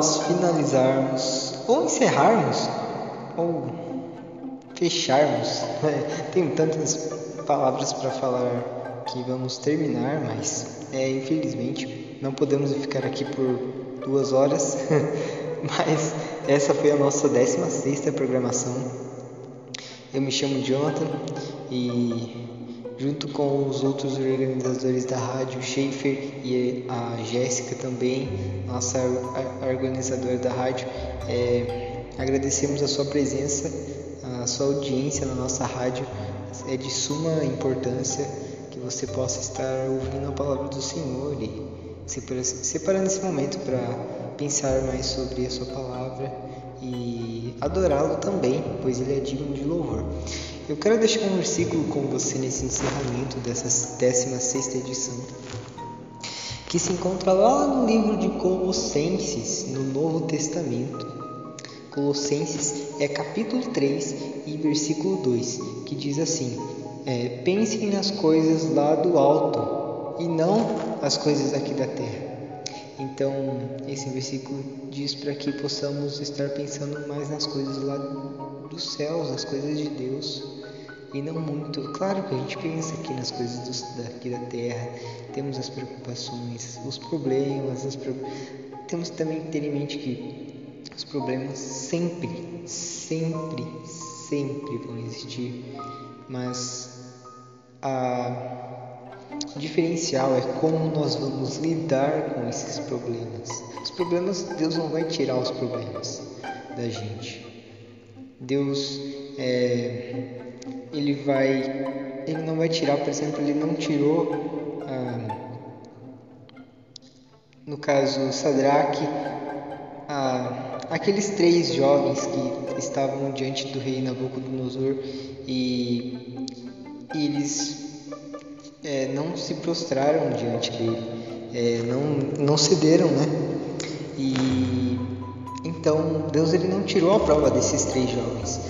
Nós 0.02 0.18
finalizarmos 0.24 1.54
ou 1.68 1.86
encerrarmos 1.86 2.68
ou 3.38 3.66
fecharmos, 4.74 5.62
tenho 6.34 6.56
tantas 6.56 7.12
palavras 7.46 7.94
para 7.94 8.10
falar 8.10 9.04
que 9.06 9.22
vamos 9.22 9.60
terminar, 9.60 10.20
mas 10.22 10.88
é, 10.92 11.08
infelizmente 11.08 12.18
não 12.20 12.34
podemos 12.34 12.74
ficar 12.74 13.06
aqui 13.06 13.24
por 13.26 14.04
duas 14.04 14.34
horas, 14.34 14.76
mas 15.62 16.16
essa 16.48 16.74
foi 16.74 16.90
a 16.90 16.96
nossa 16.96 17.30
16 17.30 17.72
sexta 17.72 18.12
programação. 18.12 18.74
Eu 20.12 20.22
me 20.22 20.32
chamo 20.32 20.64
Jonathan 20.64 21.06
e 21.70 22.61
junto 23.02 23.28
com 23.30 23.68
os 23.68 23.84
outros 23.84 24.14
organizadores 24.14 25.06
da 25.06 25.18
rádio, 25.18 25.60
Schaefer 25.60 26.46
e 26.46 26.86
a 26.88 27.18
Jéssica 27.24 27.76
também, 27.76 28.30
nossa 28.68 29.00
organizadora 29.68 30.38
da 30.38 30.52
rádio, 30.52 30.88
é, 31.28 32.04
agradecemos 32.20 32.84
a 32.84 32.88
sua 32.88 33.06
presença, 33.06 33.72
a 34.44 34.46
sua 34.46 34.68
audiência 34.68 35.26
na 35.26 35.34
nossa 35.34 35.66
rádio. 35.66 36.06
É 36.68 36.78
de 36.78 36.92
suma 36.92 37.44
importância 37.44 38.24
que 38.70 38.80
você 38.80 39.08
possa 39.08 39.40
estar 39.40 39.88
ouvindo 39.90 40.30
a 40.30 40.32
palavra 40.32 40.68
do 40.68 40.82
Senhor 40.82 41.36
e 41.42 41.66
separando 42.06 43.08
esse 43.08 43.22
momento 43.22 43.58
para 43.66 43.80
pensar 44.38 44.80
mais 44.84 45.08
sobre 45.08 45.48
a 45.48 45.50
sua 45.50 45.66
palavra 45.68 46.32
e 46.82 47.56
adorá-lo 47.62 48.18
também, 48.18 48.64
pois 48.82 49.00
ele 49.00 49.18
é 49.18 49.20
digno 49.20 49.56
de 49.56 49.64
louvor. 49.64 50.04
Eu 50.70 50.78
quero 50.78 51.00
deixar 51.00 51.22
um 51.22 51.36
versículo 51.36 51.86
com 51.86 52.02
você 52.02 52.38
nesse 52.38 52.66
encerramento 52.66 53.38
dessa 53.38 53.98
16 53.98 54.76
edição, 54.76 55.16
que 56.70 56.78
se 56.78 56.94
encontra 56.94 57.34
lá 57.34 57.66
no 57.68 57.86
livro 57.88 58.18
de 58.18 58.30
Colossenses, 58.40 59.68
no 59.70 59.84
Novo 59.84 60.28
Testamento. 60.28 61.06
Colossenses 61.90 63.02
é 63.02 63.08
capítulo 63.08 63.64
3 63.72 64.16
e 64.46 64.58
versículo 64.58 65.18
2, 65.18 65.60
que 65.88 65.96
diz 65.96 66.20
assim: 66.20 66.58
é, 67.06 67.42
Pensem 67.44 67.90
nas 67.90 68.12
coisas 68.12 68.74
lá 68.74 68.96
do 68.96 69.18
alto 69.18 70.22
e 70.22 70.28
não 70.28 70.76
as 71.02 71.18
coisas 71.18 71.54
aqui 71.54 71.74
da 71.74 71.88
terra. 71.88 72.32
Então, 73.00 73.34
esse 73.88 74.08
versículo 74.10 74.64
diz 74.92 75.16
para 75.16 75.34
que 75.34 75.52
possamos 75.54 76.20
estar 76.20 76.50
pensando 76.50 77.08
mais 77.08 77.30
nas 77.32 77.48
coisas 77.48 77.82
lá 77.84 77.98
dos 78.72 78.94
céus, 78.94 79.30
nas 79.30 79.46
coisas 79.46 79.78
de 79.78 79.90
Deus 79.90 80.44
e 81.14 81.22
não 81.22 81.40
muito. 81.40 81.82
Claro 81.94 82.24
que 82.24 82.34
a 82.34 82.38
gente 82.38 82.58
pensa 82.58 82.94
aqui 82.96 83.14
nas 83.14 83.32
coisas 83.32 83.60
do, 83.60 84.04
daqui 84.04 84.30
da 84.30 84.40
Terra, 84.40 84.90
temos 85.34 85.60
as 85.60 85.70
preocupações, 85.70 86.80
os 86.86 86.98
problemas, 86.98 87.86
as 87.86 87.96
pro... 87.96 88.16
temos 88.88 89.10
também 89.10 89.42
que 89.42 89.50
ter 89.50 89.64
em 89.64 89.72
mente 89.72 89.98
que 89.98 90.84
os 90.96 91.04
problemas 91.04 91.58
sempre, 91.58 92.64
sempre, 92.66 93.66
sempre 93.86 94.78
vão 94.78 94.98
existir, 94.98 95.64
mas 96.28 97.12
a 97.82 98.70
o 99.56 99.60
diferencial 99.60 100.36
é 100.36 100.42
como 100.60 100.90
nós 100.92 101.16
vamos 101.16 101.58
lidar 101.58 102.34
com 102.34 102.48
esses 102.48 102.80
problemas. 102.80 103.50
Os 103.82 103.92
problemas, 103.92 104.44
Deus 104.58 104.78
não 104.78 104.88
vai 104.90 105.04
tirar 105.04 105.38
os 105.38 105.52
problemas 105.52 106.22
da 106.76 106.88
gente. 106.88 107.51
Deus 108.42 109.00
é, 109.38 110.16
ele 110.92 111.14
vai, 111.14 112.24
ele 112.26 112.42
não 112.42 112.58
vai 112.58 112.68
tirar, 112.68 112.98
por 112.98 113.08
exemplo, 113.08 113.40
ele 113.40 113.54
não 113.54 113.76
tirou, 113.76 114.82
ah, 114.88 115.38
no 117.68 117.78
caso 117.78 118.34
Sadraque, 118.34 119.08
ah, 120.10 120.80
aqueles 120.90 121.30
três 121.30 121.72
jovens 121.72 122.26
que 122.26 122.80
estavam 122.80 123.32
diante 123.32 123.68
do 123.68 123.80
rei 123.80 124.02
Nabucodonosor 124.02 124.96
e, 125.48 126.48
eles 127.14 128.08
é, 128.84 129.10
não 129.14 129.38
se 129.38 129.54
prostraram 129.56 130.32
diante 130.32 130.72
dele, 130.72 130.98
é, 131.54 131.84
não, 131.84 132.46
não 132.46 132.58
cederam, 132.58 133.10
né? 133.12 133.28
E 134.18 134.81
então 135.92 136.30
Deus 136.32 136.54
ele 136.54 136.70
não 136.70 136.84
tirou 136.84 137.14
a 137.14 137.20
prova 137.20 137.52
desses 137.52 137.84
três 137.84 138.10
jovens, 138.12 138.62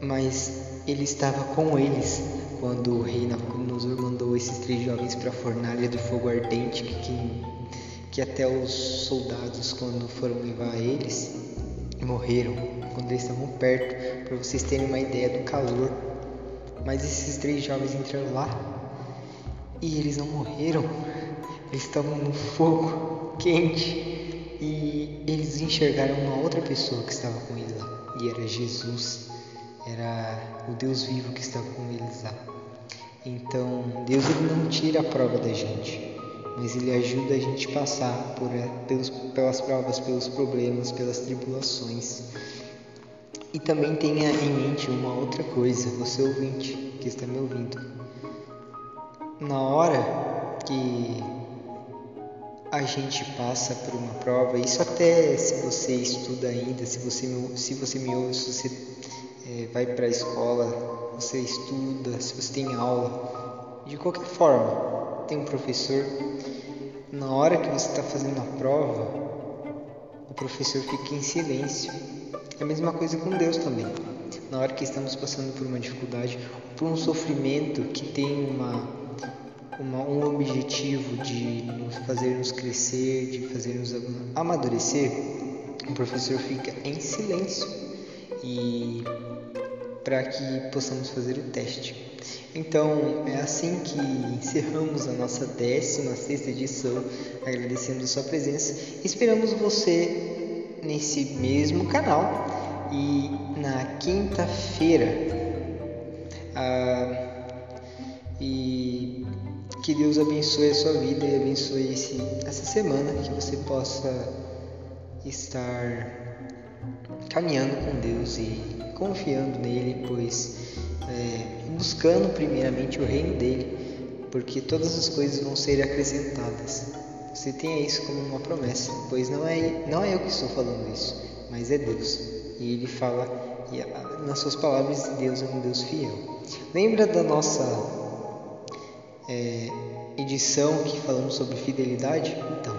mas 0.00 0.80
ele 0.86 1.04
estava 1.04 1.54
com 1.54 1.78
eles 1.78 2.22
quando 2.60 2.94
o 2.94 3.02
rei 3.02 3.26
Nabucodonosor 3.26 4.00
mandou 4.00 4.34
esses 4.34 4.56
três 4.60 4.82
jovens 4.82 5.14
para 5.14 5.28
a 5.28 5.32
fornalha 5.32 5.86
de 5.86 5.98
fogo 5.98 6.30
ardente 6.30 6.82
que, 6.82 6.94
que, 6.94 7.44
que 8.10 8.22
até 8.22 8.46
os 8.46 8.70
soldados 8.70 9.74
quando 9.74 10.08
foram 10.08 10.36
levar 10.36 10.74
eles 10.76 11.34
morreram 12.02 12.54
quando 12.94 13.10
eles 13.10 13.24
estavam 13.24 13.48
perto 13.48 14.24
para 14.26 14.38
vocês 14.38 14.62
terem 14.62 14.86
uma 14.86 14.98
ideia 14.98 15.28
do 15.38 15.44
calor. 15.44 15.90
Mas 16.86 17.04
esses 17.04 17.36
três 17.36 17.64
jovens 17.64 17.94
entraram 17.94 18.32
lá 18.32 18.48
e 19.82 19.98
eles 19.98 20.16
não 20.16 20.26
morreram. 20.26 20.84
Eles 21.70 21.84
estavam 21.84 22.16
no 22.16 22.32
fogo 22.32 23.36
quente 23.38 24.16
e 24.60 25.22
eles 25.26 25.60
enxergaram 25.60 26.14
uma 26.14 26.36
outra 26.36 26.60
pessoa 26.60 27.02
que 27.02 27.12
estava 27.12 27.38
com 27.40 27.56
eles 27.56 27.76
lá 27.78 28.14
e 28.20 28.30
era 28.30 28.46
Jesus 28.46 29.26
era 29.86 30.66
o 30.68 30.72
Deus 30.72 31.04
vivo 31.04 31.32
que 31.32 31.40
estava 31.40 31.66
com 31.70 31.82
eles 31.90 32.22
lá. 32.24 32.34
Então, 33.24 33.84
Deus 34.06 34.24
ele 34.24 34.52
não 34.52 34.68
tira 34.68 35.00
a 35.00 35.04
prova 35.04 35.38
da 35.38 35.52
gente, 35.52 36.16
mas 36.56 36.74
ele 36.74 36.92
ajuda 36.92 37.34
a 37.34 37.38
gente 37.38 37.68
passar 37.68 38.34
por, 38.36 38.50
eh, 38.52 38.68
pelos, 38.88 39.10
pelas 39.10 39.60
provas, 39.60 40.00
pelos 40.00 40.28
problemas, 40.28 40.90
pelas 40.90 41.20
tribulações. 41.20 42.24
E 43.52 43.60
também 43.60 43.94
tenha 43.94 44.30
em 44.30 44.50
mente 44.50 44.90
uma 44.90 45.14
outra 45.14 45.42
coisa, 45.44 45.88
você 45.90 46.22
ouvinte 46.22 46.74
que 47.00 47.08
está 47.08 47.26
me 47.26 47.38
ouvindo. 47.38 47.80
Na 49.40 49.60
hora 49.60 50.02
que 50.66 51.22
a 52.70 52.82
gente 52.82 53.24
passa 53.36 53.74
por 53.74 53.94
uma 53.94 54.14
prova, 54.14 54.58
isso 54.58 54.82
até 54.82 55.36
se 55.36 55.62
você 55.62 55.94
estuda 55.94 56.48
ainda, 56.48 56.84
se 56.84 56.98
você, 56.98 57.26
se 57.56 57.74
você 57.74 57.98
me 57.98 58.14
ouve, 58.14 58.34
se 58.34 58.52
você 58.52 58.70
é, 59.48 59.66
vai 59.72 59.86
para 59.86 60.06
a 60.06 60.08
escola, 60.08 61.10
você 61.14 61.38
estuda, 61.38 62.20
se 62.20 62.34
você 62.34 62.52
tem 62.52 62.74
aula, 62.74 63.82
de 63.86 63.96
qualquer 63.96 64.24
forma, 64.24 65.24
tem 65.28 65.38
um 65.38 65.44
professor. 65.44 66.04
Na 67.12 67.30
hora 67.30 67.56
que 67.56 67.68
você 67.68 67.88
está 67.88 68.02
fazendo 68.02 68.38
a 68.38 68.58
prova, 68.58 69.02
o 70.28 70.34
professor 70.34 70.82
fica 70.82 71.14
em 71.14 71.22
silêncio. 71.22 71.92
É 72.58 72.62
a 72.62 72.66
mesma 72.66 72.92
coisa 72.92 73.16
com 73.16 73.30
Deus 73.30 73.56
também. 73.56 73.86
Na 74.50 74.58
hora 74.58 74.72
que 74.72 74.84
estamos 74.84 75.14
passando 75.14 75.56
por 75.56 75.66
uma 75.66 75.78
dificuldade, 75.78 76.38
por 76.76 76.88
um 76.88 76.96
sofrimento 76.96 77.82
que 77.92 78.12
tem 78.12 78.50
uma, 78.50 78.86
um 79.80 80.34
objetivo 80.34 81.16
de 81.18 81.62
nos 81.62 82.52
crescer, 82.52 83.26
de 83.30 83.48
fazer 83.48 83.74
nos 83.74 83.94
amadurecer, 84.34 85.10
o 85.88 85.92
professor 85.92 86.38
fica 86.38 86.72
em 86.84 86.98
silêncio 87.00 87.66
e 88.42 89.04
para 90.02 90.22
que 90.22 90.70
possamos 90.72 91.10
fazer 91.10 91.38
o 91.38 91.50
teste. 91.50 92.06
Então, 92.54 93.24
é 93.26 93.36
assim 93.36 93.80
que 93.80 93.98
encerramos 93.98 95.06
a 95.06 95.12
nossa 95.12 95.46
16 95.46 96.48
edição, 96.48 97.04
agradecendo 97.44 98.02
a 98.04 98.06
sua 98.06 98.22
presença. 98.22 98.74
Esperamos 99.04 99.52
você 99.52 100.64
nesse 100.82 101.36
mesmo 101.40 101.86
canal 101.86 102.46
e 102.92 103.30
na 103.60 103.84
quinta-feira. 103.98 105.06
Ah, 106.54 107.26
e 108.40 108.75
que 109.86 109.94
Deus 109.94 110.18
abençoe 110.18 110.70
a 110.70 110.74
sua 110.74 110.94
vida 110.94 111.24
e 111.24 111.36
abençoe 111.36 111.92
esse, 111.92 112.20
essa 112.44 112.64
semana, 112.66 113.22
que 113.22 113.30
você 113.30 113.56
possa 113.58 114.12
estar 115.24 116.42
caminhando 117.30 117.76
com 117.84 118.00
Deus 118.00 118.36
e 118.36 118.60
confiando 118.96 119.60
nele, 119.60 120.04
pois 120.08 120.56
é, 121.08 121.70
buscando 121.76 122.34
primeiramente 122.34 122.98
o 122.98 123.04
reino 123.04 123.36
dele, 123.36 124.26
porque 124.32 124.60
todas 124.60 124.98
as 124.98 125.08
coisas 125.08 125.44
vão 125.44 125.54
ser 125.54 125.80
acrescentadas. 125.80 126.86
Você 127.32 127.52
tenha 127.52 127.78
isso 127.78 128.02
como 128.06 128.18
uma 128.22 128.40
promessa, 128.40 128.90
pois 129.08 129.30
não 129.30 129.46
é, 129.46 129.84
não 129.88 130.02
é 130.02 130.14
eu 130.14 130.18
que 130.18 130.30
estou 130.30 130.48
falando 130.48 130.92
isso, 130.92 131.14
mas 131.48 131.70
é 131.70 131.78
Deus. 131.78 132.18
E 132.58 132.72
ele 132.72 132.88
fala, 132.88 133.64
e 133.70 134.26
nas 134.26 134.40
suas 134.40 134.56
palavras, 134.56 135.10
Deus 135.16 135.42
é 135.42 135.46
um 135.46 135.60
Deus 135.60 135.82
fiel. 135.82 136.40
Lembra 136.74 137.06
da 137.06 137.22
nossa 137.22 138.05
é, 139.28 139.68
edição 140.16 140.82
que 140.84 141.00
falamos 141.00 141.34
sobre 141.34 141.56
fidelidade? 141.56 142.36
Então, 142.60 142.76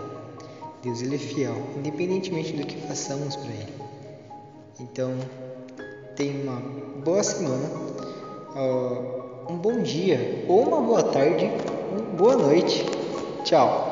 Deus 0.84 1.02
ele 1.02 1.16
é 1.16 1.20
fiel, 1.20 1.56
independentemente 1.76 2.54
do 2.54 2.66
que 2.66 2.78
façamos 2.88 3.36
para 3.36 3.50
Ele. 3.50 3.74
Então, 4.80 5.14
tenha 6.16 6.42
uma 6.44 6.62
boa 7.04 7.24
semana, 7.24 7.70
um 9.50 9.58
bom 9.58 9.82
dia, 9.82 10.46
ou 10.48 10.68
uma 10.68 10.82
boa 10.82 11.04
tarde, 11.04 11.50
uma 11.92 12.16
boa 12.16 12.36
noite. 12.36 12.86
Tchau. 13.44 13.87